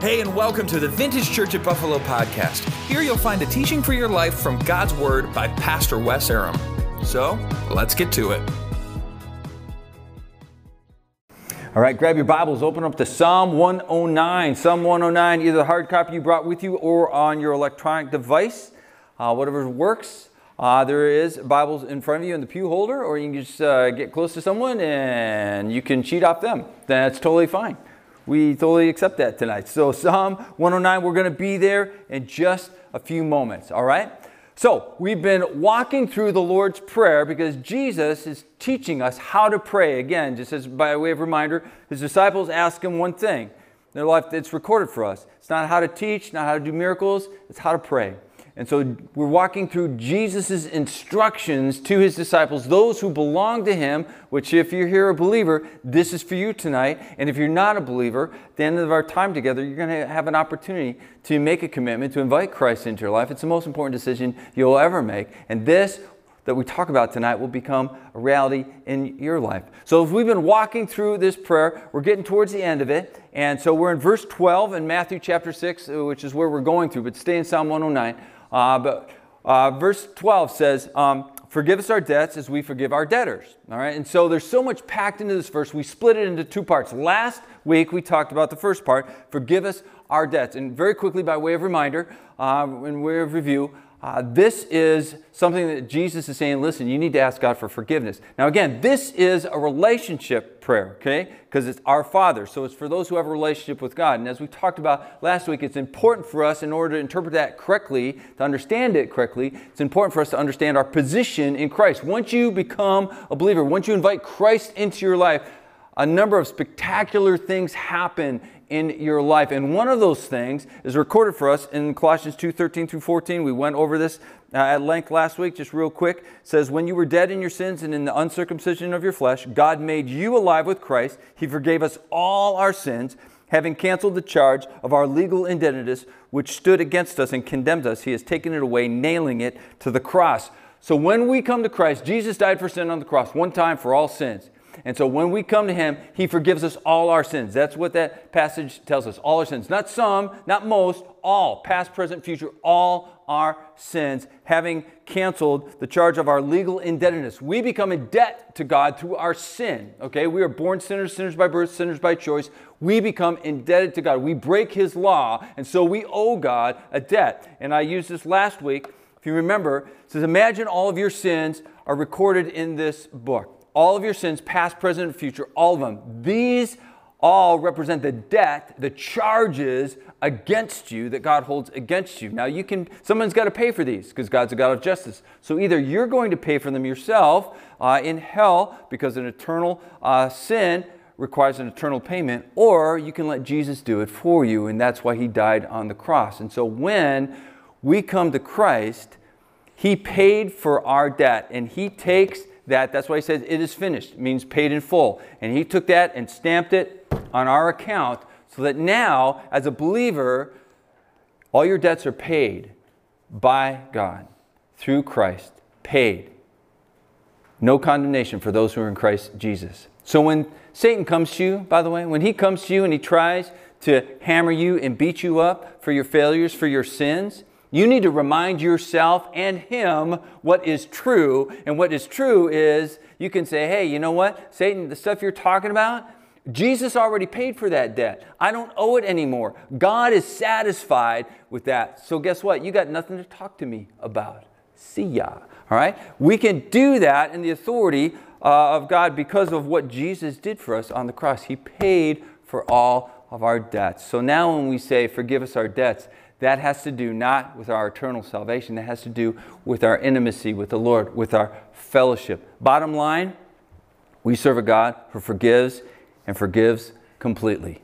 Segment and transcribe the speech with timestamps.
[0.00, 2.60] Hey, and welcome to the Vintage Church at Buffalo podcast.
[2.86, 6.56] Here you'll find a teaching for your life from God's Word by Pastor Wes Aram.
[7.02, 7.34] So,
[7.72, 8.50] let's get to it.
[11.74, 14.54] All right, grab your Bibles, open up to Psalm 109.
[14.54, 18.70] Psalm 109, either the hard copy you brought with you or on your electronic device,
[19.18, 20.28] uh, whatever works.
[20.60, 23.42] Uh, there is Bibles in front of you in the pew holder, or you can
[23.42, 26.66] just uh, get close to someone and you can cheat off them.
[26.86, 27.76] That's totally fine.
[28.28, 29.68] We totally accept that tonight.
[29.68, 34.12] So, Psalm 109, we're going to be there in just a few moments, all right?
[34.54, 39.58] So, we've been walking through the Lord's Prayer because Jesus is teaching us how to
[39.58, 39.98] pray.
[39.98, 43.48] Again, just as by way of reminder, his disciples ask him one thing.
[43.94, 45.24] Their life, it's recorded for us.
[45.38, 48.14] It's not how to teach, not how to do miracles, it's how to pray.
[48.58, 54.04] And so we're walking through Jesus' instructions to his disciples, those who belong to him,
[54.30, 57.00] which, if you're here a believer, this is for you tonight.
[57.18, 59.90] And if you're not a believer, at the end of our time together, you're going
[59.90, 63.30] to have an opportunity to make a commitment to invite Christ into your life.
[63.30, 65.28] It's the most important decision you'll ever make.
[65.48, 66.00] And this
[66.44, 69.64] that we talk about tonight will become a reality in your life.
[69.84, 73.22] So, if we've been walking through this prayer, we're getting towards the end of it.
[73.34, 76.62] And so, we're in verse 12 in Matthew chapter 6, uh, which is where we're
[76.62, 78.16] going through, but stay in Psalm 109.
[78.52, 79.10] Uh, but
[79.44, 83.56] uh, verse 12 says, um, Forgive us our debts as we forgive our debtors.
[83.70, 85.72] All right, and so there's so much packed into this verse.
[85.72, 86.92] We split it into two parts.
[86.92, 90.56] Last week we talked about the first part, forgive us our debts.
[90.56, 95.16] And very quickly, by way of reminder, uh, in way of review, uh, this is
[95.32, 98.20] something that Jesus is saying, listen, you need to ask God for forgiveness.
[98.38, 101.32] Now, again, this is a relationship prayer, okay?
[101.46, 102.46] Because it's our Father.
[102.46, 104.20] So it's for those who have a relationship with God.
[104.20, 107.32] And as we talked about last week, it's important for us, in order to interpret
[107.32, 111.68] that correctly, to understand it correctly, it's important for us to understand our position in
[111.68, 112.04] Christ.
[112.04, 115.42] Once you become a believer, once you invite Christ into your life,
[115.96, 119.50] a number of spectacular things happen in your life.
[119.50, 123.42] And one of those things is recorded for us in Colossians 2 13 through 14.
[123.42, 124.18] We went over this
[124.52, 126.18] uh, at length last week, just real quick.
[126.18, 129.12] It says, When you were dead in your sins and in the uncircumcision of your
[129.12, 131.18] flesh, God made you alive with Christ.
[131.34, 133.16] He forgave us all our sins,
[133.48, 138.02] having canceled the charge of our legal indebtedness, which stood against us and condemned us.
[138.02, 140.50] He has taken it away, nailing it to the cross.
[140.80, 143.76] So when we come to Christ, Jesus died for sin on the cross, one time
[143.76, 144.50] for all sins.
[144.84, 147.54] And so when we come to Him, He forgives us all our sins.
[147.54, 149.18] That's what that passage tells us.
[149.18, 149.68] All our sins.
[149.68, 151.60] Not some, not most, all.
[151.62, 157.42] Past, present, future, all our sins, having canceled the charge of our legal indebtedness.
[157.42, 159.92] We become in debt to God through our sin.
[160.00, 160.26] Okay?
[160.26, 162.50] We are born sinners, sinners by birth, sinners by choice.
[162.80, 164.22] We become indebted to God.
[164.22, 167.56] We break His law, and so we owe God a debt.
[167.60, 168.86] And I used this last week.
[169.18, 173.57] If you remember, it says, Imagine all of your sins are recorded in this book
[173.78, 176.00] all of your sins, past, present, future, all of them.
[176.22, 176.78] These
[177.20, 182.30] all represent the debt, the charges against you that God holds against you.
[182.30, 185.22] Now, you can, someone's got to pay for these because God's a God of justice.
[185.40, 189.80] So either you're going to pay for them yourself uh, in hell because an eternal
[190.02, 190.84] uh, sin
[191.16, 195.04] requires an eternal payment, or you can let Jesus do it for you, and that's
[195.04, 196.40] why he died on the cross.
[196.40, 197.40] And so when
[197.80, 199.18] we come to Christ,
[199.76, 202.92] he paid for our debt, and he takes that.
[202.92, 204.12] That's why he says it is finished.
[204.12, 205.20] It means paid in full.
[205.40, 209.70] And he took that and stamped it on our account so that now, as a
[209.70, 210.52] believer,
[211.52, 212.72] all your debts are paid
[213.30, 214.26] by God
[214.76, 215.52] through Christ.
[215.82, 216.30] Paid.
[217.60, 219.88] No condemnation for those who are in Christ Jesus.
[220.04, 222.92] So when Satan comes to you, by the way, when he comes to you and
[222.92, 227.44] he tries to hammer you and beat you up for your failures, for your sins,
[227.70, 230.12] you need to remind yourself and him
[230.42, 231.52] what is true.
[231.66, 234.54] And what is true is you can say, hey, you know what?
[234.54, 236.08] Satan, the stuff you're talking about,
[236.50, 238.22] Jesus already paid for that debt.
[238.40, 239.54] I don't owe it anymore.
[239.76, 242.04] God is satisfied with that.
[242.06, 242.64] So guess what?
[242.64, 244.44] You got nothing to talk to me about.
[244.74, 245.28] See ya.
[245.70, 245.98] All right?
[246.18, 250.58] We can do that in the authority uh, of God because of what Jesus did
[250.58, 251.42] for us on the cross.
[251.42, 254.06] He paid for all of our debts.
[254.06, 256.08] So now when we say, forgive us our debts,
[256.40, 259.98] that has to do not with our eternal salvation, that has to do with our
[259.98, 262.46] intimacy with the Lord, with our fellowship.
[262.60, 263.36] Bottom line,
[264.22, 265.82] we serve a God who forgives
[266.26, 267.80] and forgives completely.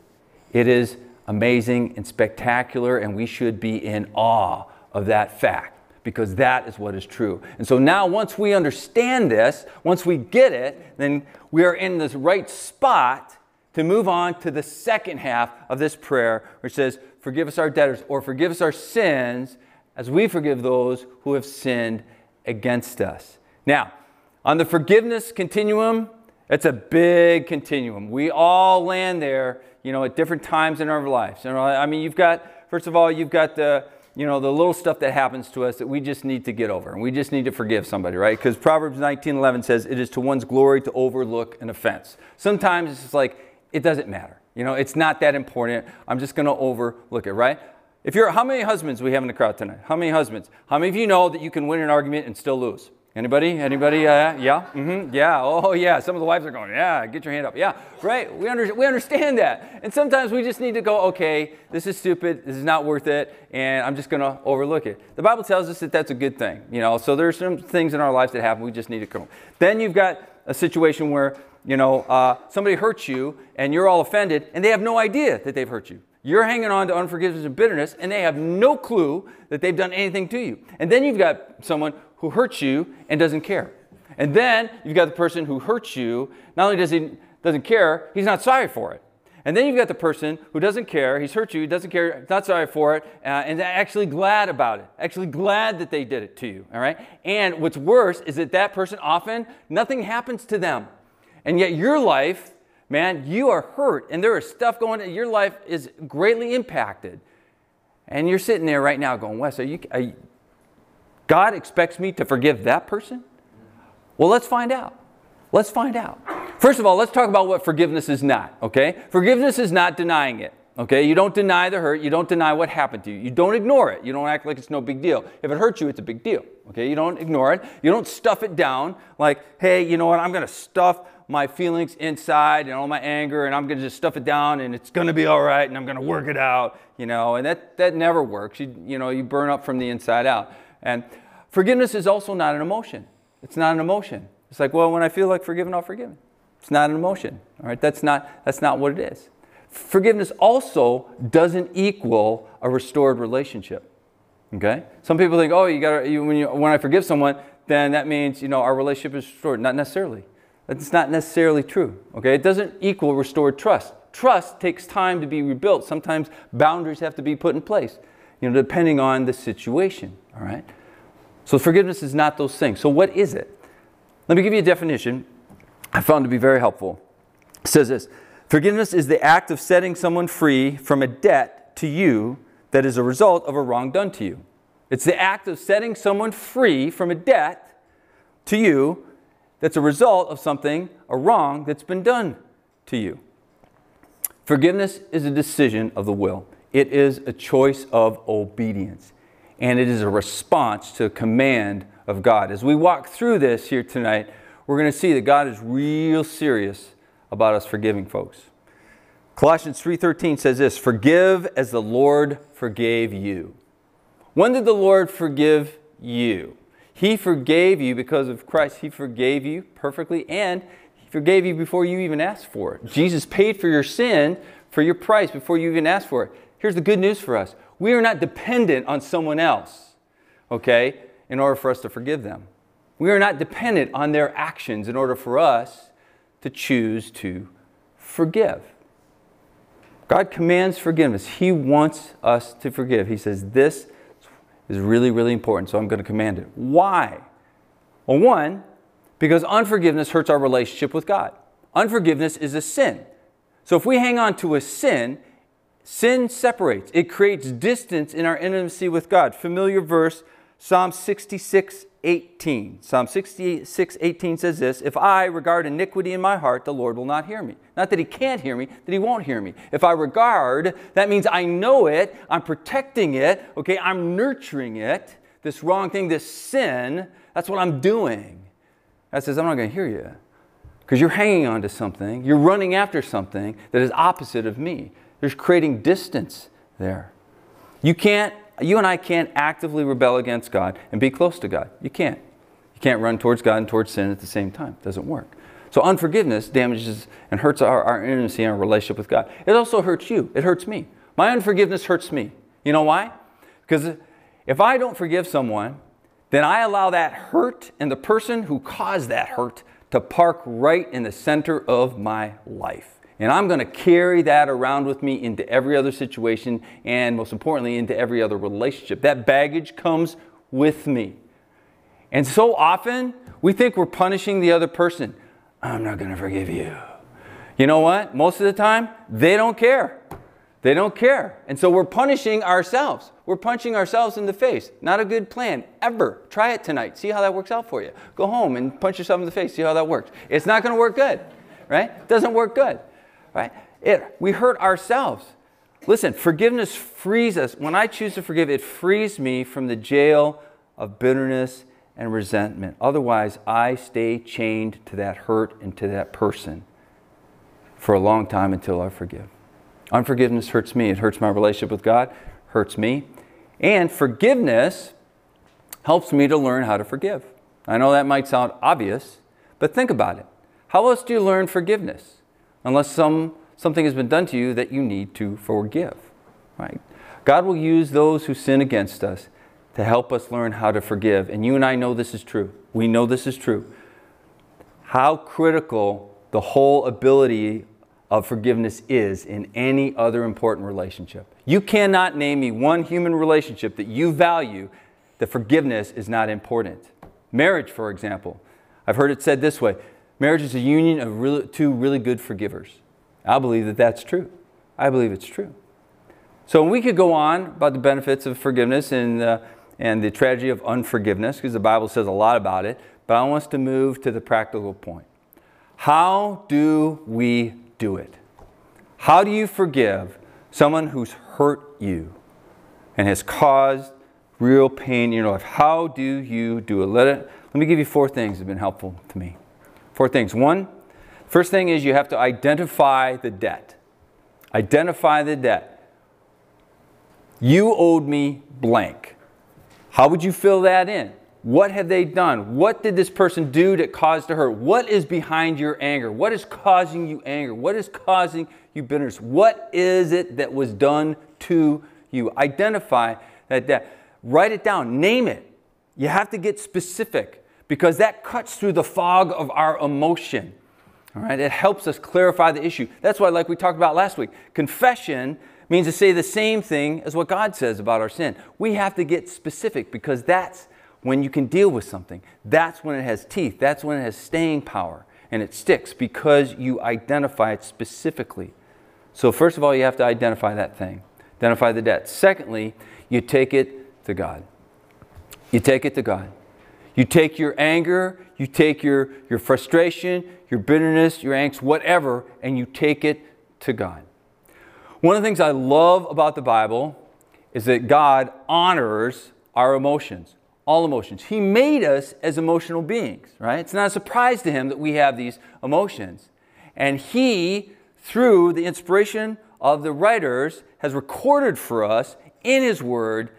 [0.53, 0.97] It is
[1.27, 5.73] amazing and spectacular, and we should be in awe of that fact
[6.05, 7.41] because that is what is true.
[7.59, 11.99] And so now, once we understand this, once we get it, then we are in
[11.99, 13.39] this right spot
[13.73, 17.71] to move on to the second half of this prayer, which says, Forgive us our
[17.71, 19.57] debtors, or forgive us our sins
[19.97, 22.05] as we forgive those who have sinned
[22.45, 23.39] against us.
[23.65, 23.95] Now,
[24.45, 26.11] on the forgiveness continuum,
[26.49, 28.11] It's a big continuum.
[28.11, 31.45] We all land there, you know, at different times in our lives.
[31.45, 34.75] Know, I mean, you've got, first of all, you've got the, you know, the little
[34.75, 36.93] stuff that happens to us that we just need to get over.
[36.93, 38.37] And we just need to forgive somebody, right?
[38.37, 42.19] Because Proverbs 19:11 says, it is to one's glory to overlook an offense.
[42.37, 43.39] Sometimes it's just like,
[43.73, 44.39] it doesn't matter.
[44.55, 45.87] You know, it's not that important.
[46.07, 47.59] I'm just going to overlook it, right?
[48.05, 49.79] If you're, how many husbands we have in the crowd tonight?
[49.85, 50.51] How many husbands?
[50.67, 52.91] How many of you know that you can win an argument and still lose?
[53.17, 53.59] Anybody?
[53.59, 54.09] Anybody?
[54.09, 54.67] Uh, yeah?
[54.75, 55.15] Mm-hmm.
[55.15, 55.41] Yeah.
[55.41, 56.01] Oh, yeah.
[56.01, 57.57] Some of the wives are going, yeah, get your hand up.
[57.57, 58.33] Yeah, right.
[58.37, 59.81] We, under, we understand that.
[59.85, 62.45] And sometimes we just need to go, okay, this is stupid.
[62.45, 63.33] This is not worth it.
[63.53, 65.01] And I'm just going to overlook it.
[65.15, 66.63] The Bible tells us that that's a good thing.
[66.73, 68.65] You know, so there's some things in our lives that happen.
[68.65, 69.29] We just need to come.
[69.61, 74.01] Then you've got a situation where, you know, uh, somebody hurts you and you're all
[74.01, 76.01] offended and they have no idea that they've hurt you.
[76.27, 79.93] You're hanging on to unforgiveness and bitterness, and they have no clue that they've done
[79.93, 80.59] anything to you.
[80.79, 83.73] And then you've got someone who hurts you and doesn't care.
[84.17, 87.11] And then you've got the person who hurts you, not only does he
[87.43, 89.03] doesn't care, he's not sorry for it.
[89.45, 92.27] And then you've got the person who doesn't care, he's hurt you, he doesn't care,
[92.31, 96.23] not sorry for it, uh, and actually glad about it, actually glad that they did
[96.23, 96.99] it to you, all right?
[97.27, 100.89] And what's worse is that that person often, nothing happens to them.
[101.45, 102.55] And yet your life
[102.89, 105.11] man, you are hurt and there is stuff going on.
[105.13, 107.21] Your life is greatly impacted.
[108.07, 110.15] And you're sitting there right now going, Wes, are you, are you,
[111.27, 113.25] God expects me to forgive that person?
[114.19, 114.99] Well, let's find out.
[115.53, 116.21] Let's find out.
[116.61, 119.03] First of all, let's talk about what forgiveness is not, okay?
[119.11, 120.53] Forgiveness is not denying it.
[120.77, 123.19] Okay, you don't deny the hurt, you don't deny what happened to you.
[123.19, 124.05] You don't ignore it.
[124.05, 125.25] You don't act like it's no big deal.
[125.41, 126.45] If it hurts you, it's a big deal.
[126.71, 127.65] Okay, you don't ignore it.
[127.81, 131.95] You don't stuff it down like, hey, you know what, I'm gonna stuff my feelings
[131.95, 134.91] inside and all my anger and I'm going to just stuff it down and it's
[134.91, 137.47] going to be all right and I'm going to work it out, you know, and
[137.47, 138.61] that, that never works.
[138.61, 140.53] You, you know, you burn up from the inside out.
[140.83, 141.03] And
[141.51, 143.07] forgiveness is also not an emotion.
[143.43, 144.29] It's not an emotion.
[144.51, 146.13] It's like, well, when I feel like forgiving, I'll forgive.
[146.61, 147.41] It's not an emotion.
[147.63, 149.29] All right, that's not, that's not what it is.
[149.69, 153.91] Forgiveness also doesn't equal a restored relationship.
[154.55, 154.85] Okay?
[155.03, 157.37] Some people think, oh, you got you, when, you, when I forgive someone,
[157.67, 159.61] then that means you know our relationship is restored.
[159.61, 160.23] Not necessarily.
[160.67, 161.99] That's not necessarily true.
[162.15, 163.95] Okay, it doesn't equal restored trust.
[164.13, 165.85] Trust takes time to be rebuilt.
[165.85, 167.99] Sometimes boundaries have to be put in place,
[168.41, 170.17] you know, depending on the situation.
[170.37, 170.65] All right.
[171.45, 172.81] So forgiveness is not those things.
[172.81, 173.51] So what is it?
[174.29, 175.27] Let me give you a definition.
[175.93, 177.01] I found to be very helpful.
[177.63, 178.09] It says this:
[178.49, 182.39] Forgiveness is the act of setting someone free from a debt to you
[182.71, 184.45] that is a result of a wrong done to you.
[184.91, 187.83] It's the act of setting someone free from a debt
[188.47, 189.05] to you
[189.65, 192.37] that's a result of something, a wrong that's been done
[192.85, 193.19] to you.
[194.45, 199.15] Forgiveness is a decision of the will, it is a choice of obedience,
[199.59, 202.51] and it is a response to a command of God.
[202.51, 204.29] As we walk through this here tonight,
[204.67, 206.91] we're going to see that God is real serious
[207.33, 208.51] about us forgiving folks.
[209.35, 213.55] Colossians 3:13 says this, "Forgive as the Lord forgave you."
[214.35, 216.59] When did the Lord forgive you?
[216.95, 218.79] He forgave you because of Christ.
[218.79, 220.63] He forgave you perfectly and
[220.95, 222.87] He forgave you before you even asked for it.
[222.87, 224.39] Jesus paid for your sin,
[224.71, 226.33] for your price, before you even asked for it.
[226.57, 229.97] Here's the good news for us we are not dependent on someone else,
[230.51, 232.47] okay, in order for us to forgive them.
[232.99, 235.91] We are not dependent on their actions in order for us
[236.43, 237.49] to choose to
[237.97, 238.63] forgive.
[240.07, 241.27] God commands forgiveness.
[241.27, 243.09] He wants us to forgive.
[243.09, 243.89] He says, This
[244.69, 246.49] is really, really important, so I'm going to command it.
[246.55, 247.21] Why?
[248.07, 248.65] Well, one,
[249.19, 251.33] because unforgiveness hurts our relationship with God.
[251.75, 253.05] Unforgiveness is a sin.
[253.65, 255.19] So if we hang on to a sin,
[255.83, 259.35] sin separates, it creates distance in our intimacy with God.
[259.35, 260.23] Familiar verse,
[260.59, 262.83] Psalm 66 18.
[262.83, 267.05] Psalm 66 18 says this If I regard iniquity in my heart, the Lord will
[267.05, 267.57] not hear me.
[267.77, 269.55] Not that He can't hear me, that He won't hear me.
[269.73, 275.17] If I regard, that means I know it, I'm protecting it, okay, I'm nurturing it.
[275.43, 278.45] This wrong thing, this sin, that's what I'm doing.
[279.11, 280.11] That says, I'm not going to hear you.
[280.81, 284.93] Because you're hanging on to something, you're running after something that is opposite of me.
[285.21, 287.13] There's creating distance there.
[287.83, 291.71] You can't you and I can't actively rebel against God and be close to God.
[291.81, 292.19] You can't.
[292.75, 294.77] You can't run towards God and towards sin at the same time.
[294.81, 295.37] It doesn't work.
[295.71, 299.29] So unforgiveness damages and hurts our, our intimacy and our relationship with God.
[299.45, 300.31] It also hurts you.
[300.35, 300.87] It hurts me.
[301.17, 302.33] My unforgiveness hurts me.
[302.65, 303.13] You know why?
[303.63, 303.97] Because
[304.47, 305.81] if I don't forgive someone,
[306.31, 310.93] then I allow that hurt and the person who caused that hurt to park right
[310.93, 312.94] in the center of my life.
[313.19, 317.33] And I'm going to carry that around with me into every other situation and, most
[317.33, 319.03] importantly, into every other relationship.
[319.03, 320.17] That baggage comes
[320.51, 321.17] with me.
[322.11, 325.15] And so often, we think we're punishing the other person.
[325.63, 326.77] I'm not going to forgive you.
[327.57, 328.15] You know what?
[328.17, 330.01] Most of the time, they don't care.
[330.63, 331.39] They don't care.
[331.47, 333.13] And so we're punishing ourselves.
[333.27, 334.71] We're punching ourselves in the face.
[334.81, 336.23] Not a good plan, ever.
[336.31, 336.97] Try it tonight.
[336.97, 337.91] See how that works out for you.
[338.17, 339.55] Go home and punch yourself in the face.
[339.55, 340.11] See how that works.
[340.29, 341.21] It's not going to work good,
[341.69, 341.91] right?
[341.91, 342.81] It doesn't work good,
[343.35, 343.53] right?
[343.83, 345.25] It, we hurt ourselves.
[345.87, 347.55] Listen, forgiveness frees us.
[347.55, 350.41] When I choose to forgive, it frees me from the jail
[350.79, 351.65] of bitterness
[351.97, 352.77] and resentment.
[352.81, 356.65] Otherwise, I stay chained to that hurt and to that person
[357.77, 359.29] for a long time until I forgive.
[359.93, 360.89] Unforgiveness hurts me.
[360.89, 362.11] It hurts my relationship with God,
[362.49, 363.05] hurts me.
[363.61, 364.95] And forgiveness
[365.83, 367.25] helps me to learn how to forgive.
[367.69, 369.19] I know that might sound obvious,
[369.59, 370.27] but think about it.
[370.69, 372.17] How else do you learn forgiveness?
[372.65, 375.97] Unless some, something has been done to you that you need to forgive,
[376.59, 376.81] right?
[377.25, 379.29] God will use those who sin against us
[379.75, 381.29] to help us learn how to forgive.
[381.29, 382.53] And you and I know this is true.
[382.73, 383.73] We know this is true.
[384.83, 387.65] How critical the whole ability
[388.11, 391.27] of forgiveness is in any other important relationship.
[391.45, 394.69] You cannot name me one human relationship that you value
[395.19, 396.91] that forgiveness is not important.
[397.33, 398.41] Marriage, for example.
[398.87, 399.77] I've heard it said this way
[400.19, 402.79] marriage is a union of really, two really good forgivers.
[403.25, 404.31] I believe that that's true.
[404.77, 405.55] I believe it's true.
[406.47, 409.39] So we could go on about the benefits of forgiveness and, uh,
[409.79, 413.23] and the tragedy of unforgiveness because the Bible says a lot about it, but I
[413.25, 415.07] want us to move to the practical point.
[415.77, 418.15] How do we do it?
[418.99, 420.19] How do you forgive
[420.51, 422.15] someone who's hurt you
[422.97, 423.93] and has caused
[424.39, 425.43] real pain in your life?
[425.43, 426.87] How do you do it?
[426.87, 429.37] Let, it, let me give you four things that have been helpful to me.
[429.95, 430.35] Four things.
[430.35, 430.69] One,
[431.27, 433.77] first thing is you have to identify the debt.
[434.53, 435.93] Identify the debt.
[437.41, 439.17] You owed me blank.
[439.91, 441.13] How would you fill that in?
[441.43, 442.57] What have they done?
[442.57, 444.53] What did this person do that caused the hurt?
[444.53, 446.11] What is behind your anger?
[446.11, 447.55] What is causing you anger?
[447.55, 449.21] What is causing you bitterness?
[449.21, 452.33] What is it that was done to you?
[452.37, 453.15] Identify
[453.49, 453.97] that debt.
[454.25, 454.99] Write it down.
[454.99, 455.49] Name it.
[455.97, 460.53] You have to get specific because that cuts through the fog of our emotion.
[461.17, 462.89] All right, it helps us clarify the issue.
[463.01, 467.03] That's why, like we talked about last week, confession means to say the same thing
[467.03, 468.37] as what God says about our sin.
[468.59, 470.67] We have to get specific because that's
[471.03, 472.21] when you can deal with something.
[472.45, 473.59] That's when it has teeth.
[473.61, 478.53] That's when it has staying power and it sticks because you identify it specifically.
[479.13, 481.03] So, first of all, you have to identify that thing,
[481.39, 482.09] identify the debt.
[482.09, 482.75] Secondly,
[483.09, 484.43] you take it to God.
[485.53, 486.31] You take it to God.
[486.95, 492.57] You take your anger, you take your, your frustration, your bitterness, your angst, whatever, and
[492.57, 493.21] you take it
[493.61, 494.03] to God.
[495.01, 496.97] One of the things I love about the Bible
[497.53, 500.37] is that God honors our emotions
[500.67, 501.25] all emotions.
[501.25, 503.59] He made us as emotional beings, right?
[503.59, 506.31] It's not a surprise to him that we have these emotions.
[506.75, 513.31] And he, through the inspiration of the writers, has recorded for us in his word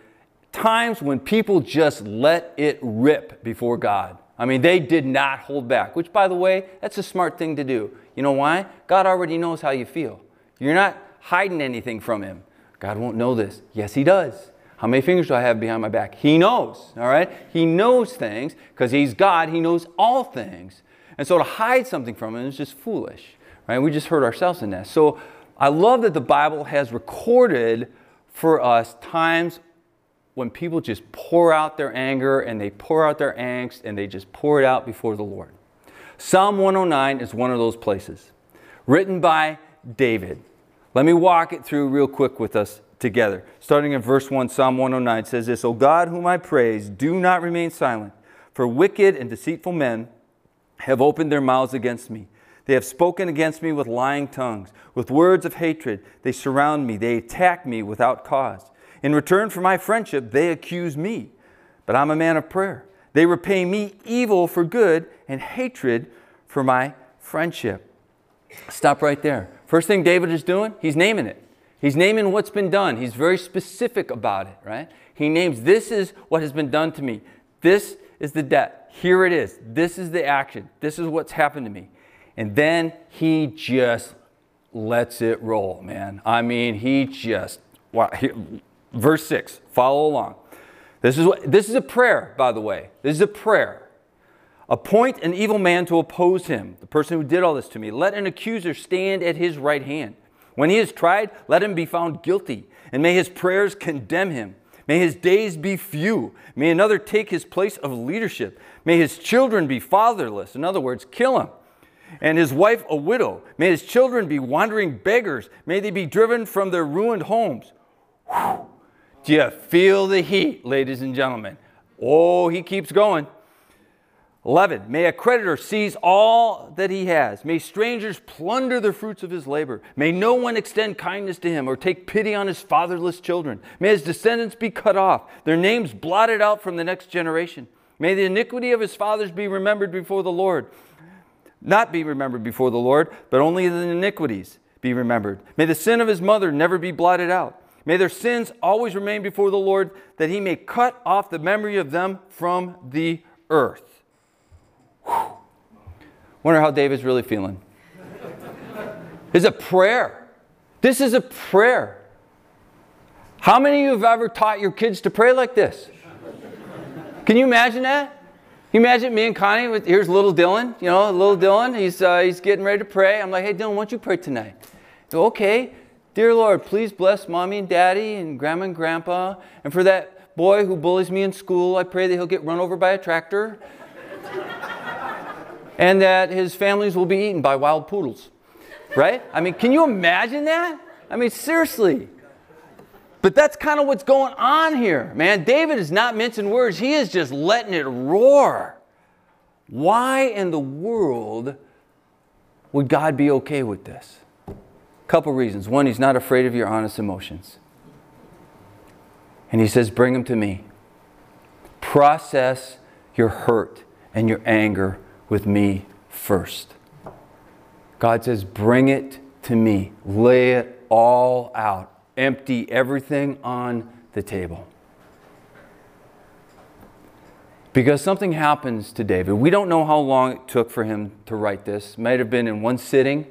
[0.55, 4.17] times when people just let it rip before God.
[4.37, 7.55] I mean, they did not hold back, which, by the way, that's a smart thing
[7.57, 7.91] to do.
[8.15, 8.65] You know why?
[8.87, 10.21] God already knows how you feel.
[10.59, 12.43] You're not hiding anything from him.
[12.79, 13.61] God won't know this.
[13.73, 14.51] Yes, he does.
[14.77, 16.15] How many fingers do I have behind my back?
[16.15, 17.31] He knows, all right?
[17.51, 19.49] He knows things because He's God.
[19.49, 20.81] He knows all things.
[21.17, 23.35] And so to hide something from Him is just foolish,
[23.67, 23.79] right?
[23.79, 24.87] We just hurt ourselves in that.
[24.87, 25.19] So
[25.57, 27.91] I love that the Bible has recorded
[28.27, 29.59] for us times
[30.35, 34.05] when people just pour out their anger and they pour out their angst and they
[34.05, 35.51] just pour it out before the Lord.
[36.17, 38.31] Psalm 109 is one of those places,
[38.85, 39.57] written by
[39.97, 40.41] David.
[40.93, 43.45] Let me walk it through real quick with us together.
[43.59, 47.41] Starting in verse 1, Psalm 109 says this O God, whom I praise, do not
[47.41, 48.13] remain silent,
[48.53, 50.07] for wicked and deceitful men
[50.79, 52.27] have opened their mouths against me.
[52.65, 54.69] They have spoken against me with lying tongues.
[54.95, 56.97] With words of hatred, they surround me.
[56.97, 58.71] They attack me without cause.
[59.05, 61.29] In return for my friendship, they accuse me.
[61.85, 62.85] But I'm a man of prayer.
[63.13, 66.07] They repay me evil for good and hatred
[66.47, 67.93] for my friendship.
[68.67, 69.47] Stop right there.
[69.67, 71.39] First thing David is doing, he's naming it.
[71.79, 72.97] He's naming what's been done.
[72.97, 74.89] He's very specific about it, right?
[75.13, 77.21] He names this is what has been done to me.
[77.61, 78.89] This is the debt.
[78.91, 79.59] Here it is.
[79.61, 80.67] This is the action.
[80.79, 81.89] This is what's happened to me.
[82.35, 84.15] And then he just
[84.73, 86.23] lets it roll, man.
[86.25, 87.59] I mean, he just
[87.91, 88.09] wow.
[88.19, 88.31] He,
[88.95, 89.61] verse 6.
[89.71, 90.35] Follow along.
[91.01, 92.89] This is what this is a prayer, by the way.
[93.03, 93.87] This is a prayer.
[94.67, 97.91] Appoint an evil man to oppose him, the person who did all this to me.
[97.91, 100.15] Let an accuser stand at his right hand.
[100.55, 104.55] When he is tried, let him be found guilty, and may his prayers condemn him.
[104.87, 106.33] May his days be few.
[106.55, 108.59] May another take his place of leadership.
[108.83, 110.55] May his children be fatherless.
[110.55, 111.49] In other words, kill him.
[112.21, 113.41] and his wife a widow.
[113.57, 115.49] May his children be wandering beggars.
[115.65, 117.73] May they be driven from their ruined homes.
[118.27, 118.67] Whew.
[119.25, 121.57] Do you feel the heat, ladies and gentlemen?
[121.99, 123.25] Oh, he keeps going.
[124.45, 124.83] 11.
[124.87, 127.43] May a creditor seize all that he has.
[127.43, 129.81] May strangers plunder the fruits of his labor.
[129.95, 133.59] May no one extend kindness to him or take pity on his fatherless children.
[133.79, 137.67] May his descendants be cut off, their names blotted out from the next generation.
[137.97, 140.67] May the iniquity of his fathers be remembered before the Lord.
[141.59, 145.39] Not be remembered before the Lord, but only the iniquities be remembered.
[145.57, 147.59] May the sin of his mother never be blotted out.
[147.85, 151.77] May their sins always remain before the Lord, that he may cut off the memory
[151.77, 154.03] of them from the earth.
[155.05, 155.37] Whew.
[156.41, 157.61] Wonder how David's really feeling.
[159.33, 160.27] It's a prayer.
[160.81, 162.01] This is a prayer.
[163.41, 165.89] How many of you have ever taught your kids to pray like this?
[167.25, 168.23] Can you imagine that?
[168.71, 172.19] You imagine me and Connie with here's little Dylan, you know, little Dylan, he's, uh,
[172.19, 173.21] he's getting ready to pray.
[173.21, 174.55] I'm like, hey Dylan, why don't you pray tonight?
[175.09, 175.73] So, okay,
[176.15, 179.35] dear Lord, please bless mommy and daddy and grandma and grandpa.
[179.63, 182.59] And for that boy who bullies me in school, I pray that he'll get run
[182.59, 183.59] over by a tractor
[185.77, 188.29] and that his families will be eaten by wild poodles.
[188.95, 189.21] Right?
[189.33, 190.79] I mean, can you imagine that?
[191.09, 192.07] I mean, seriously.
[193.21, 195.43] But that's kind of what's going on here, man.
[195.43, 198.77] David is not mincing words, he is just letting it roar.
[199.67, 201.55] Why in the world
[202.71, 204.19] would God be okay with this?
[205.07, 205.69] Couple reasons.
[205.69, 207.59] One, he's not afraid of your honest emotions.
[209.51, 210.63] And he says, Bring them to me.
[211.79, 212.77] Process
[213.15, 213.83] your hurt
[214.13, 216.73] and your anger with me first.
[217.99, 219.91] God says, Bring it to me.
[220.05, 221.91] Lay it all out.
[222.17, 224.67] Empty everything on the table.
[227.73, 229.33] Because something happens to David.
[229.33, 231.93] We don't know how long it took for him to write this.
[231.93, 233.27] It might have been in one sitting,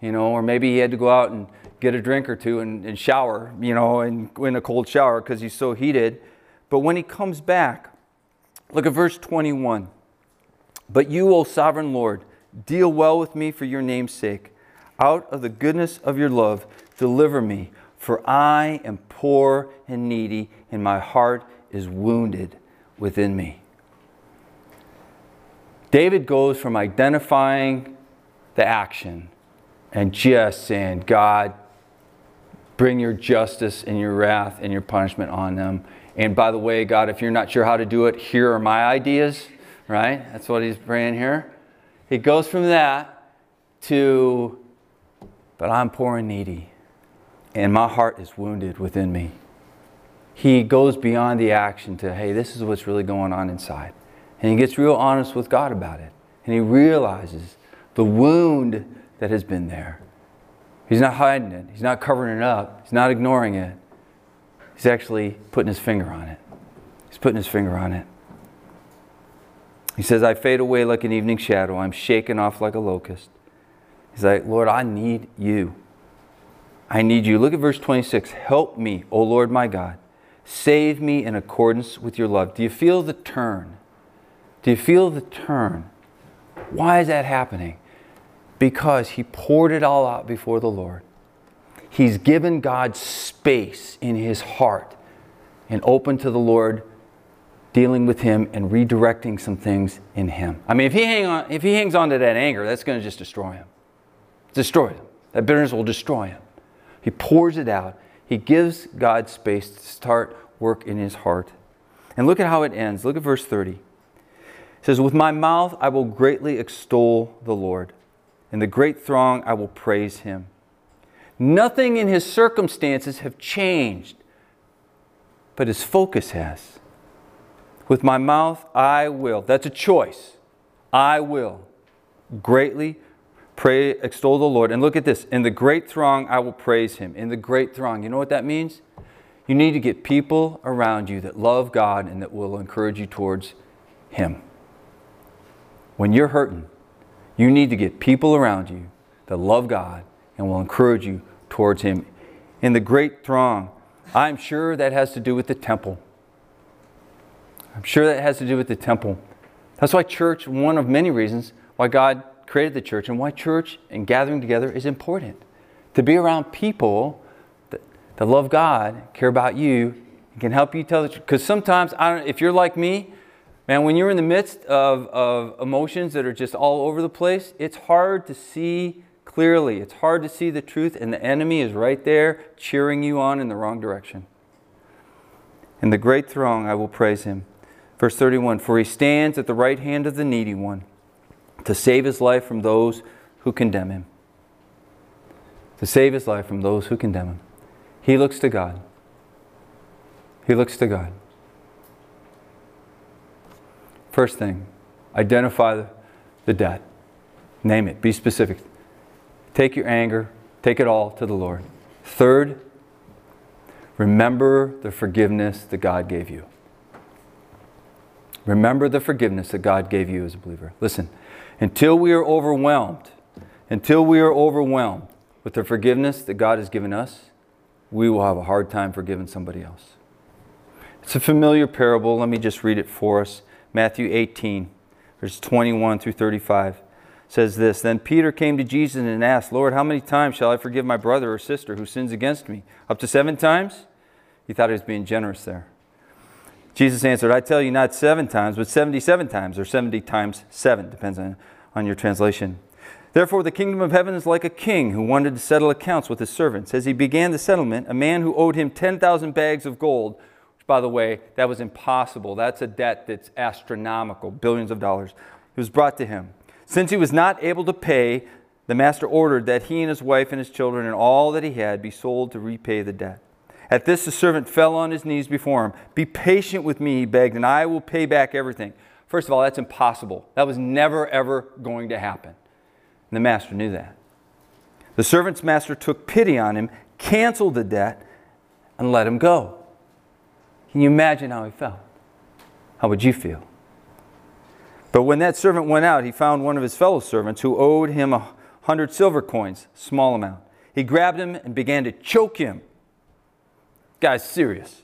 [0.00, 1.46] you know, or maybe he had to go out and
[1.80, 5.20] get a drink or two and, and shower, you know, and in a cold shower
[5.20, 6.20] because he's so heated.
[6.68, 7.94] But when he comes back,
[8.72, 9.88] look at verse 21.
[10.88, 12.24] But you, O sovereign Lord,
[12.66, 14.52] deal well with me for your name's sake.
[14.98, 16.66] Out of the goodness of your love,
[16.98, 22.56] deliver me, for I am poor and needy, and my heart is wounded
[22.98, 23.62] within me.
[25.90, 27.96] David goes from identifying
[28.54, 29.28] the action
[29.92, 31.54] and just saying, God,
[32.76, 35.84] bring your justice and your wrath and your punishment on them.
[36.16, 38.58] And by the way, God, if you're not sure how to do it, here are
[38.58, 39.46] my ideas
[39.90, 40.24] right?
[40.32, 41.52] That's what he's praying here.
[42.08, 43.34] He goes from that
[43.82, 44.58] to,
[45.58, 46.70] but I'm poor and needy,
[47.56, 49.32] and my heart is wounded within me.
[50.32, 53.92] He goes beyond the action to, hey, this is what's really going on inside.
[54.40, 56.12] And he gets real honest with God about it.
[56.46, 57.56] And he realizes
[57.94, 60.00] the wound that has been there.
[60.88, 63.76] He's not hiding it, he's not covering it up, he's not ignoring it.
[64.74, 66.38] He's actually putting his finger on it.
[67.10, 68.06] He's putting his finger on it.
[69.94, 71.78] He says, I fade away like an evening shadow.
[71.78, 73.28] I'm shaken off like a locust.
[74.14, 75.74] He's like, Lord, I need you.
[76.88, 77.38] I need you.
[77.38, 78.30] Look at verse 26.
[78.30, 79.98] Help me, O Lord my God.
[80.46, 82.54] Save me in accordance with your love.
[82.54, 83.76] Do you feel the turn?
[84.62, 85.90] Do you feel the turn?
[86.70, 87.76] Why is that happening?
[88.60, 91.02] Because he poured it all out before the Lord.
[91.88, 94.94] He's given God space in his heart
[95.68, 96.84] and open to the Lord
[97.72, 100.62] dealing with him and redirecting some things in him.
[100.68, 102.98] I mean, if he, hang on, if he hangs on to that anger, that's going
[102.98, 103.66] to just destroy him.
[104.54, 105.04] Destroy him.
[105.32, 106.42] That bitterness will destroy him.
[107.00, 107.98] He pours it out.
[108.26, 111.50] He gives God space to start work in his heart.
[112.16, 113.04] And look at how it ends.
[113.04, 113.72] Look at verse 30.
[113.72, 113.78] It
[114.82, 117.92] says, With my mouth I will greatly extol the Lord.
[118.52, 120.46] In the great throng I will praise him.
[121.38, 124.16] Nothing in his circumstances have changed,
[125.56, 126.78] but his focus has.
[127.88, 129.42] With my mouth, I will.
[129.42, 130.36] That's a choice.
[130.92, 131.66] I will
[132.42, 132.98] greatly
[133.56, 134.70] pray, extol the Lord.
[134.70, 135.24] And look at this.
[135.32, 137.14] In the great throng, I will praise him.
[137.16, 138.02] In the great throng.
[138.02, 138.80] You know what that means?
[139.46, 143.06] You need to get people around you that love God and that will encourage you
[143.06, 143.54] towards
[144.10, 144.42] him.
[145.96, 146.68] When you're hurting,
[147.40, 148.90] you need to get people around you
[149.26, 150.04] that love God
[150.36, 152.06] and will encourage you towards him.
[152.60, 153.70] In the great throng,
[154.14, 155.98] I'm sure that has to do with the temple.
[157.74, 159.18] I'm sure that has to do with the temple.
[159.76, 163.78] That's why church, one of many reasons why God created the church and why church
[163.88, 165.40] and gathering together is important.
[165.94, 167.24] To be around people
[167.70, 167.80] that,
[168.16, 169.94] that love God, care about you,
[170.32, 171.24] and can help you tell the truth.
[171.24, 173.12] Because sometimes, I don't, if you're like me,
[173.70, 177.08] Man, when you're in the midst of, of emotions that are just all over the
[177.08, 179.78] place, it's hard to see clearly.
[179.78, 183.38] It's hard to see the truth, and the enemy is right there cheering you on
[183.38, 184.26] in the wrong direction.
[185.80, 187.44] In the great throng, I will praise him.
[187.96, 190.82] Verse 31 For he stands at the right hand of the needy one
[191.64, 193.04] to save his life from those
[193.42, 194.06] who condemn him.
[195.78, 197.40] To save his life from those who condemn him.
[198.02, 198.80] He looks to God.
[200.44, 201.12] He looks to God.
[204.12, 204.66] First thing,
[205.14, 205.84] identify
[206.44, 206.82] the debt.
[207.62, 208.00] Name it.
[208.00, 208.58] Be specific.
[209.54, 210.30] Take your anger,
[210.62, 211.62] take it all to the Lord.
[212.02, 212.60] Third,
[213.98, 216.46] remember the forgiveness that God gave you.
[218.46, 220.72] Remember the forgiveness that God gave you as a believer.
[220.80, 221.10] Listen,
[221.60, 223.10] until we are overwhelmed,
[223.68, 225.08] until we are overwhelmed
[225.44, 227.26] with the forgiveness that God has given us,
[227.90, 229.90] we will have a hard time forgiving somebody else.
[231.02, 232.18] It's a familiar parable.
[232.18, 233.42] Let me just read it for us.
[233.72, 234.68] Matthew 18,
[235.20, 236.82] verses 21 through 35
[237.28, 240.56] says this Then Peter came to Jesus and asked, Lord, how many times shall I
[240.56, 242.64] forgive my brother or sister who sins against me?
[242.88, 243.86] Up to seven times?
[244.46, 245.66] He thought he was being generous there.
[246.74, 250.90] Jesus answered, I tell you not seven times, but 77 times, or 70 times seven,
[250.90, 251.36] depends on,
[251.74, 252.58] on your translation.
[253.12, 256.20] Therefore, the kingdom of heaven is like a king who wanted to settle accounts with
[256.20, 256.72] his servants.
[256.72, 260.16] As he began the settlement, a man who owed him 10,000 bags of gold,
[260.60, 262.34] which, by the way, that was impossible.
[262.34, 265.10] That's a debt that's astronomical, billions of dollars.
[265.10, 266.34] It was brought to him.
[266.66, 268.26] Since he was not able to pay,
[268.66, 271.54] the master ordered that he and his wife and his children and all that he
[271.54, 273.20] had be sold to repay the debt.
[273.70, 275.72] At this, the servant fell on his knees before him.
[275.94, 278.74] Be patient with me, he begged, and I will pay back everything.
[279.06, 280.28] First of all, that's impossible.
[280.34, 282.30] That was never, ever going to happen.
[282.30, 283.96] And the master knew that.
[284.96, 286.68] The servant's master took pity on him,
[286.98, 288.06] canceled the debt,
[288.78, 289.59] and let him go.
[290.72, 291.80] Can you imagine how he felt?
[292.78, 293.46] How would you feel?
[294.92, 297.90] But when that servant went out, he found one of his fellow servants who owed
[297.90, 298.28] him a
[298.62, 300.40] hundred silver coins, small amount.
[300.74, 302.62] He grabbed him and began to choke him.
[304.00, 304.82] Guy's serious,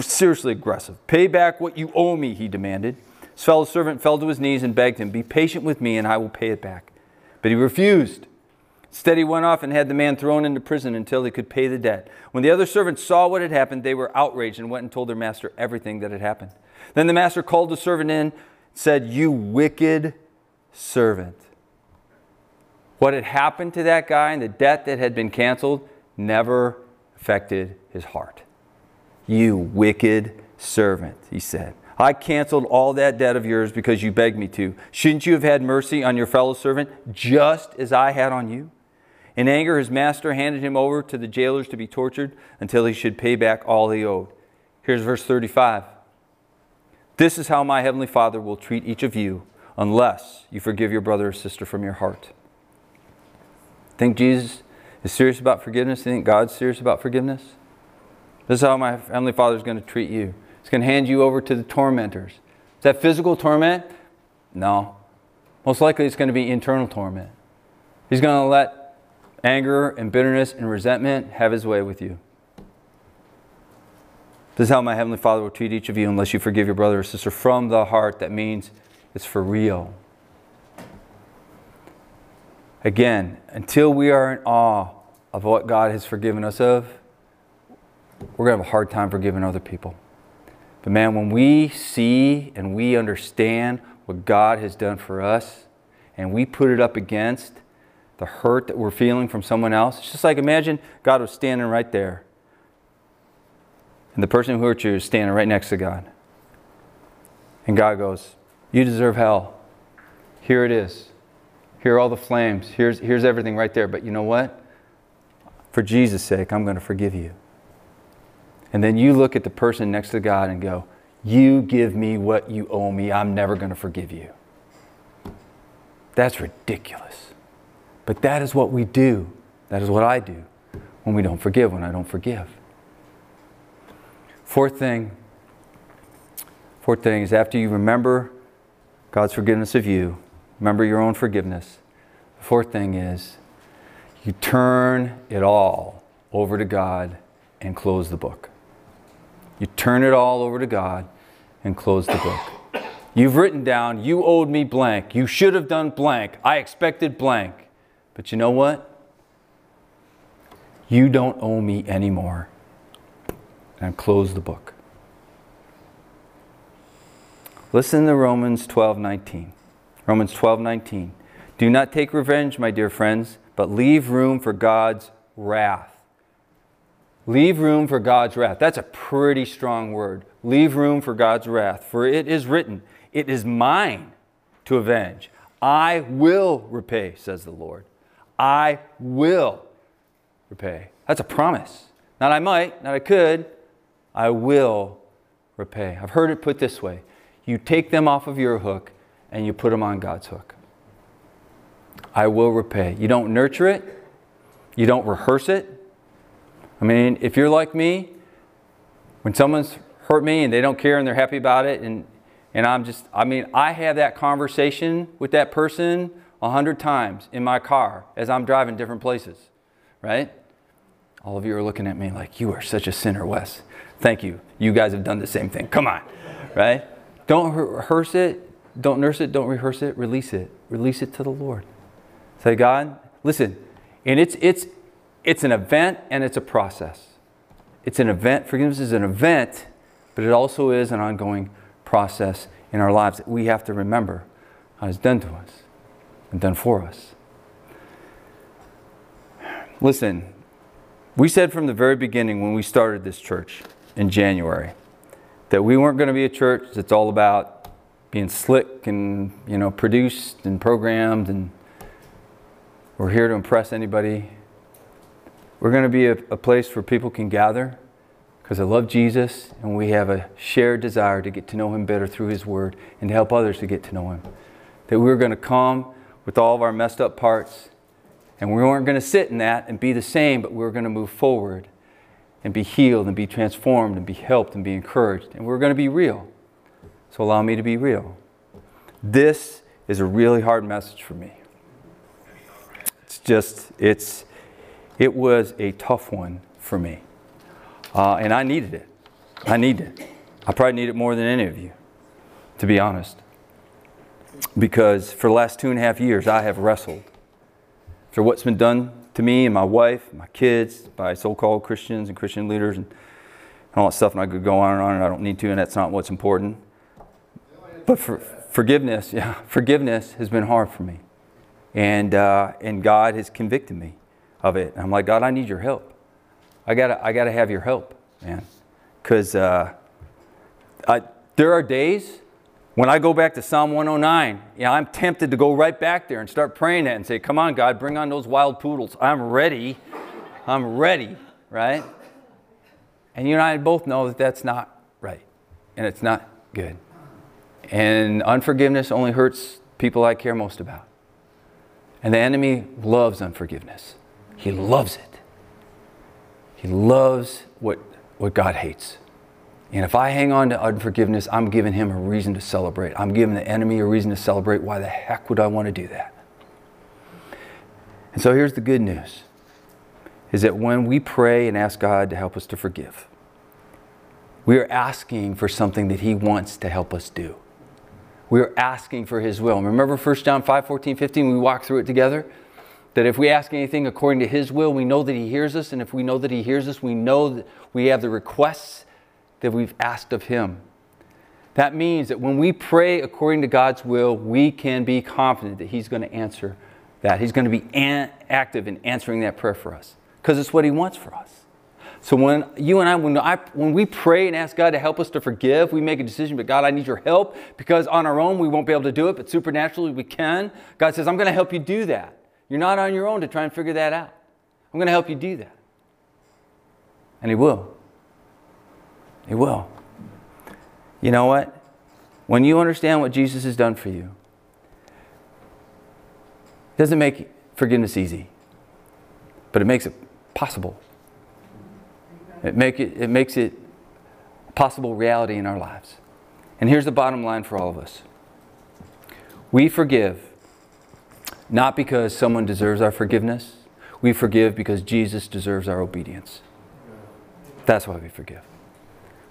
[0.00, 1.04] seriously aggressive.
[1.06, 2.96] Pay back what you owe me, he demanded.
[3.34, 6.06] His fellow servant fell to his knees and begged him, Be patient with me and
[6.06, 6.92] I will pay it back.
[7.42, 8.26] But he refused.
[8.90, 11.68] Instead, he went off and had the man thrown into prison until he could pay
[11.68, 12.08] the debt.
[12.32, 15.08] When the other servants saw what had happened, they were outraged and went and told
[15.08, 16.52] their master everything that had happened.
[16.94, 18.32] Then the master called the servant in,
[18.74, 20.14] said, You wicked
[20.72, 21.36] servant.
[22.98, 26.78] What had happened to that guy and the debt that had been canceled never
[27.16, 28.42] affected his heart.
[29.26, 31.74] You wicked servant, he said.
[31.98, 34.74] I canceled all that debt of yours because you begged me to.
[34.90, 38.70] Shouldn't you have had mercy on your fellow servant just as I had on you?
[39.36, 42.94] In anger, his master handed him over to the jailers to be tortured until he
[42.94, 44.28] should pay back all he owed.
[44.82, 45.84] Here's verse 35.
[47.18, 49.42] This is how my heavenly Father will treat each of you
[49.76, 52.30] unless you forgive your brother or sister from your heart.
[53.98, 54.62] Think Jesus
[55.04, 56.02] is serious about forgiveness?
[56.02, 57.42] Think God's serious about forgiveness?
[58.48, 60.34] This is how my heavenly Father is going to treat you.
[60.62, 62.32] He's going to hand you over to the tormentors.
[62.32, 63.84] Is that physical torment?
[64.54, 64.96] No.
[65.64, 67.30] Most likely it's going to be internal torment.
[68.08, 68.75] He's going to let
[69.46, 72.18] anger and bitterness and resentment have his way with you.
[74.56, 76.74] This is how my Heavenly Father will treat each of you unless you forgive your
[76.74, 78.18] brother or sister from the heart.
[78.18, 78.72] That means
[79.14, 79.94] it's for real.
[82.82, 84.90] Again, until we are in awe
[85.32, 86.98] of what God has forgiven us of,
[88.36, 89.94] we're going to have a hard time forgiving other people.
[90.82, 95.66] But man, when we see and we understand what God has done for us
[96.16, 97.52] and we put it up against
[98.18, 101.66] the hurt that we're feeling from someone else, it's just like imagine God was standing
[101.66, 102.24] right there.
[104.14, 106.10] And the person who hurt you is standing right next to God.
[107.66, 108.36] And God goes,
[108.72, 109.54] You deserve hell.
[110.40, 111.10] Here it is.
[111.82, 112.68] Here are all the flames.
[112.68, 113.86] Here's, here's everything right there.
[113.86, 114.62] But you know what?
[115.70, 117.34] For Jesus' sake, I'm going to forgive you.
[118.72, 120.84] And then you look at the person next to God and go,
[121.22, 123.12] You give me what you owe me.
[123.12, 124.30] I'm never going to forgive you.
[126.14, 127.34] That's ridiculous.
[128.06, 129.30] But that is what we do.
[129.68, 130.44] That is what I do
[131.02, 132.48] when we don't forgive, when I don't forgive.
[134.44, 135.10] Fourth thing,
[136.80, 138.30] fourth thing is after you remember
[139.10, 140.18] God's forgiveness of you,
[140.60, 141.78] remember your own forgiveness.
[142.38, 143.38] The fourth thing is
[144.24, 147.18] you turn it all over to God
[147.60, 148.50] and close the book.
[149.58, 151.08] You turn it all over to God
[151.64, 152.84] and close the book.
[153.14, 155.14] You've written down, you owed me blank.
[155.14, 156.38] You should have done blank.
[156.44, 157.65] I expected blank.
[158.16, 158.90] But you know what?
[160.88, 162.48] You don't owe me anymore.
[163.78, 164.72] And close the book.
[167.74, 169.52] Listen to Romans 12:19.
[170.06, 171.12] Romans 12:19.
[171.58, 176.02] Do not take revenge, my dear friends, but leave room for God's wrath.
[177.26, 178.58] Leave room for God's wrath.
[178.58, 180.24] That's a pretty strong word.
[180.42, 181.84] Leave room for God's wrath.
[181.84, 184.12] For it is written, It is mine
[184.64, 185.30] to avenge.
[185.60, 187.84] I will repay, says the Lord.
[188.38, 189.64] I will
[190.50, 190.90] repay.
[191.06, 191.86] That's a promise.
[192.20, 193.46] Not I might, not I could.
[194.14, 194.98] I will
[195.56, 195.98] repay.
[196.00, 197.02] I've heard it put this way
[197.46, 198.90] you take them off of your hook
[199.30, 200.56] and you put them on God's hook.
[202.12, 202.96] I will repay.
[202.98, 204.04] You don't nurture it,
[204.74, 205.72] you don't rehearse it.
[206.80, 208.10] I mean, if you're like me,
[209.22, 212.04] when someone's hurt me and they don't care and they're happy about it, and,
[212.52, 216.10] and I'm just, I mean, I have that conversation with that person
[216.42, 219.48] a hundred times in my car as I'm driving different places,
[220.02, 220.32] right?
[221.24, 223.62] All of you are looking at me like, you are such a sinner, Wes.
[224.00, 224.40] Thank you.
[224.58, 225.68] You guys have done the same thing.
[225.68, 226.02] Come on,
[226.54, 226.84] right?
[227.26, 230.50] Don't rehearse it, don't nurse it, don't rehearse it, release it.
[230.68, 231.64] Release it to the Lord.
[232.42, 233.56] Say, God, listen,
[234.04, 234.66] and it's, it's,
[235.24, 237.08] it's an event and it's a process.
[237.84, 239.66] It's an event, forgiveness is an event,
[240.14, 241.50] but it also is an ongoing
[241.84, 244.24] process in our lives that we have to remember
[244.80, 245.62] how it's done to us
[246.40, 247.14] done for us.
[249.80, 250.32] Listen,
[251.16, 253.62] we said from the very beginning when we started this church
[253.94, 254.72] in January
[255.50, 257.68] that we weren't going to be a church that's all about
[258.10, 261.50] being slick and you know produced and programmed and
[262.98, 264.30] we're here to impress anybody.
[265.60, 267.78] We're going to be a, a place where people can gather
[268.42, 271.84] because I love Jesus and we have a shared desire to get to know him
[271.84, 274.22] better through his word and to help others to get to know him.
[274.86, 275.92] That we're going to come
[276.26, 277.70] with all of our messed up parts
[278.38, 280.70] and we weren't going to sit in that and be the same, but we were
[280.70, 281.68] going to move forward
[282.44, 285.28] and be healed and be transformed and be helped and be encouraged.
[285.34, 286.28] And we're going to be real.
[287.10, 288.16] So allow me to be real.
[289.02, 291.32] This is a really hard message for me.
[293.02, 294.24] It's just, it's,
[294.98, 297.00] it was a tough one for me.
[297.94, 298.88] Uh, and I needed it.
[299.46, 300.08] I needed it.
[300.46, 301.72] I probably need it more than any of you,
[302.58, 303.16] to be honest.
[304.58, 307.02] Because for the last two and a half years, I have wrestled
[308.10, 312.16] for what's been done to me and my wife, my kids, by so-called Christians and
[312.16, 312.86] Christian leaders and,
[313.74, 314.12] all that stuff.
[314.12, 315.90] And I could go on and on, and I don't need to, and that's not
[315.90, 316.56] what's important.
[317.84, 318.18] But for,
[318.50, 321.00] forgiveness, yeah, forgiveness has been hard for me,
[321.74, 323.96] and uh, and God has convicted me
[324.42, 324.72] of it.
[324.72, 325.92] And I'm like, God, I need your help.
[326.66, 328.46] I gotta I gotta have your help, man,
[329.02, 329.74] because uh,
[331.36, 332.20] there are days
[332.76, 336.20] when I go back to Psalm 109, yeah, I'm tempted to go right back there
[336.20, 338.96] and start praying that and say, Come on, God, bring on those wild poodles.
[339.00, 339.78] I'm ready.
[340.46, 341.16] I'm ready,
[341.50, 341.82] right?
[343.14, 345.22] And you and I both know that that's not right
[345.76, 346.76] and it's not good.
[347.70, 350.86] And unforgiveness only hurts people I care most about.
[352.02, 353.94] And the enemy loves unforgiveness,
[354.36, 355.20] he loves it.
[356.56, 357.78] He loves what,
[358.18, 358.98] what God hates.
[359.72, 362.94] And if I hang on to unforgiveness, I'm giving him a reason to celebrate.
[362.96, 364.62] I'm giving the enemy a reason to celebrate.
[364.62, 366.14] Why the heck would I want to do that?
[368.12, 369.24] And so here's the good news
[370.32, 373.06] is that when we pray and ask God to help us to forgive,
[374.44, 377.36] we are asking for something that he wants to help us do.
[378.30, 379.62] We are asking for his will.
[379.62, 382.26] Remember 1 John 5, 14, 15, we walked through it together?
[382.94, 385.72] That if we ask anything according to his will, we know that he hears us.
[385.72, 388.85] And if we know that he hears us, we know that we have the requests
[389.46, 390.60] that we've asked of Him.
[391.54, 395.68] That means that when we pray according to God's will, we can be confident that
[395.68, 396.56] He's going to answer
[397.02, 397.20] that.
[397.20, 400.64] He's going to be an- active in answering that prayer for us because it's what
[400.64, 401.44] He wants for us.
[402.00, 404.98] So when you and I when, I, when we pray and ask God to help
[404.98, 408.04] us to forgive, we make a decision, but God, I need your help because on
[408.04, 410.50] our own we won't be able to do it, but supernaturally we can.
[410.78, 412.18] God says, I'm going to help you do that.
[412.48, 414.12] You're not on your own to try and figure that out.
[414.74, 415.56] I'm going to help you do that.
[417.22, 417.75] And He will.
[419.28, 419.68] He will.
[421.00, 421.60] You know what?
[422.26, 424.14] When you understand what Jesus has done for you,
[426.74, 428.28] it doesn't make forgiveness easy,
[429.52, 429.94] but it makes it
[430.34, 430.78] possible.
[432.42, 433.54] It, make it, it makes it
[434.54, 435.96] possible reality in our lives.
[436.60, 438.02] And here's the bottom line for all of us
[439.52, 440.20] we forgive
[441.48, 443.58] not because someone deserves our forgiveness,
[444.02, 446.40] we forgive because Jesus deserves our obedience.
[447.64, 448.42] That's why we forgive.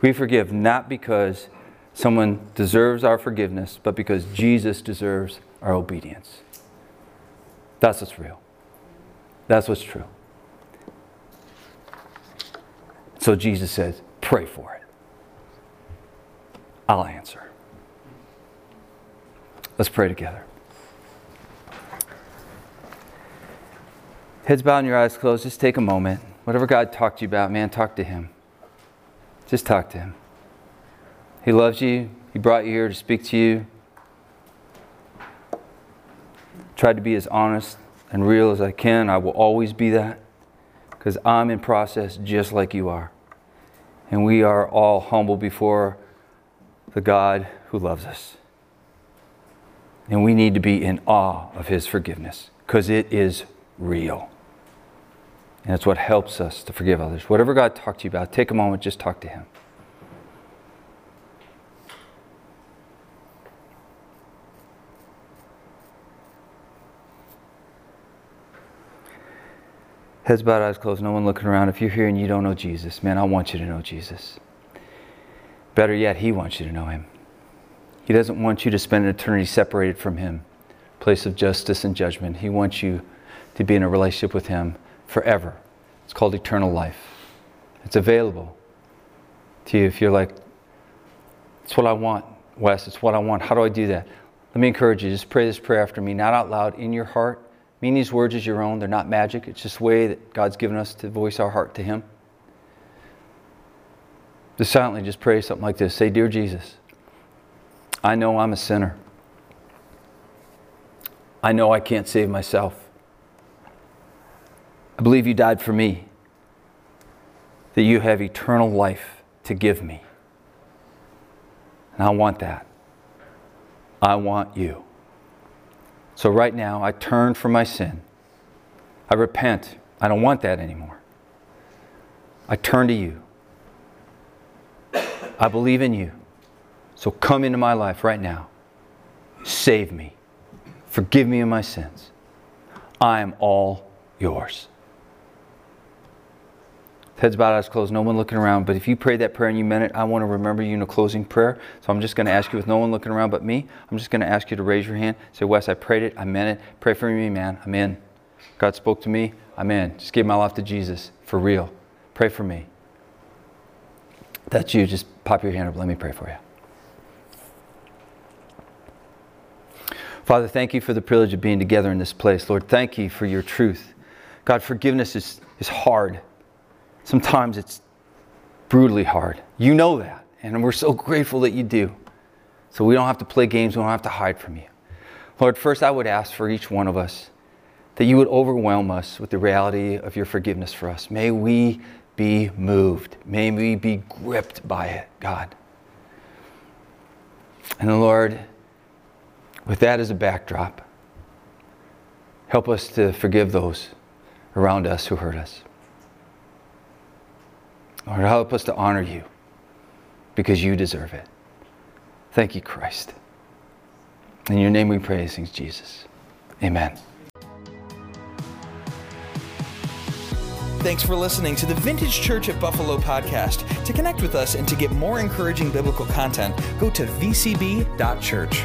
[0.06, 1.50] We forgive not because
[1.96, 6.44] someone deserves our forgiveness, but because Jesus deserves our obedience.
[7.80, 8.40] That's what's real.
[9.48, 10.04] That's what's true.
[13.18, 14.84] So Jesus says, pray for it.
[16.88, 17.50] I'll answer.
[19.80, 20.46] Let's pray together.
[24.44, 25.42] Heads bowed and your eyes closed.
[25.42, 26.20] Just take a moment.
[26.44, 28.30] Whatever God talked to you about, man, talk to Him.
[29.48, 30.16] Just talk to Him.
[31.44, 32.10] He loves you.
[32.34, 33.68] He brought you here to speak to you.
[36.76, 37.78] Tried to be as honest
[38.12, 39.10] and real as I can.
[39.10, 40.20] I will always be that
[40.90, 43.12] because I'm in process just like you are.
[44.10, 45.98] And we are all humble before
[46.94, 48.38] the God who loves us.
[50.10, 53.44] And we need to be in awe of His forgiveness because it is
[53.78, 54.30] real.
[55.66, 57.24] And it's what helps us to forgive others.
[57.24, 59.46] Whatever God talked to you about, take a moment, just talk to Him.
[70.24, 71.70] Heads bowed, eyes closed, no one looking around.
[71.70, 74.40] If you're here and you don't know Jesus, man, I want you to know Jesus.
[75.74, 77.08] Better yet, He wants you to know Him.
[78.06, 80.46] He doesn't want you to spend an eternity separated from Him,
[81.00, 82.38] place of justice and judgment.
[82.38, 83.02] He wants you
[83.56, 84.76] to be in a relationship with Him
[85.08, 85.56] forever.
[86.04, 86.98] It's called eternal life.
[87.84, 88.56] It's available
[89.66, 90.32] to you if you're like,
[91.64, 92.26] it's what I want,
[92.58, 92.88] Wes.
[92.88, 93.42] It's what I want.
[93.42, 94.08] How do I do that?
[94.54, 95.10] Let me encourage you.
[95.10, 97.46] Just pray this prayer after me, not out loud, in your heart
[97.82, 98.80] Mean these words as your own.
[98.80, 99.48] They're not magic.
[99.48, 102.04] It's just a way that God's given us to voice our heart to Him.
[104.58, 105.94] Just silently just pray something like this.
[105.94, 106.78] Say, Dear Jesus,
[108.04, 108.96] I know I'm a sinner.
[111.44, 112.85] I know I can't save myself.
[114.98, 116.06] I believe you died for me,
[117.74, 120.02] that you have eternal life to give me.
[121.94, 122.66] And I want that.
[124.02, 124.84] I want you.
[126.16, 128.02] So right now, I turn from my sin.
[129.10, 129.78] I repent.
[130.00, 131.00] I don't want that anymore.
[132.48, 133.22] I turn to you.
[135.38, 136.14] I believe in you.
[136.96, 138.48] So come into my life right now.
[139.44, 140.16] Save me.
[140.88, 142.12] Forgive me of my sins.
[143.02, 143.86] I am all
[144.20, 144.70] yours
[147.18, 148.66] heads bowed, eyes closed, no one looking around.
[148.66, 150.74] But if you prayed that prayer and you meant it, I want to remember you
[150.74, 151.58] in a closing prayer.
[151.82, 153.98] So I'm just going to ask you, with no one looking around but me, I'm
[153.98, 155.16] just going to ask you to raise your hand.
[155.32, 156.14] Say, Wes, I prayed it.
[156.18, 156.66] I meant it.
[156.80, 157.58] Pray for me, man.
[157.66, 157.98] I'm in.
[158.58, 159.34] God spoke to me.
[159.58, 159.98] I'm in.
[159.98, 161.72] Just give my life to Jesus for real.
[162.14, 162.66] Pray for me.
[164.50, 164.86] That's you.
[164.86, 165.76] Just pop your hand up.
[165.76, 166.36] Let me pray for you.
[170.26, 172.50] Father, thank you for the privilege of being together in this place.
[172.50, 173.94] Lord, thank you for your truth.
[174.44, 176.20] God, forgiveness is, is hard.
[177.06, 177.82] Sometimes it's
[178.68, 179.42] brutally hard.
[179.58, 180.26] You know that.
[180.44, 181.96] And we're so grateful that you do.
[182.72, 184.66] So we don't have to play games, we don't have to hide from you.
[185.40, 187.30] Lord, first I would ask for each one of us
[187.96, 191.10] that you would overwhelm us with the reality of your forgiveness for us.
[191.10, 191.80] May we
[192.16, 193.16] be moved.
[193.26, 195.56] May we be gripped by it, God.
[197.80, 198.40] And the Lord,
[199.66, 200.82] with that as a backdrop,
[202.48, 203.90] help us to forgive those
[204.56, 205.62] around us who hurt us.
[208.08, 209.24] Lord, help us to honor you
[210.36, 211.28] because you deserve it.
[212.32, 213.14] Thank you, Christ.
[214.50, 216.06] In your name we pray, things, Jesus.
[216.62, 216.98] Amen.
[220.80, 223.84] Thanks for listening to the Vintage Church at Buffalo podcast.
[223.86, 228.62] To connect with us and to get more encouraging biblical content, go to vcb.church.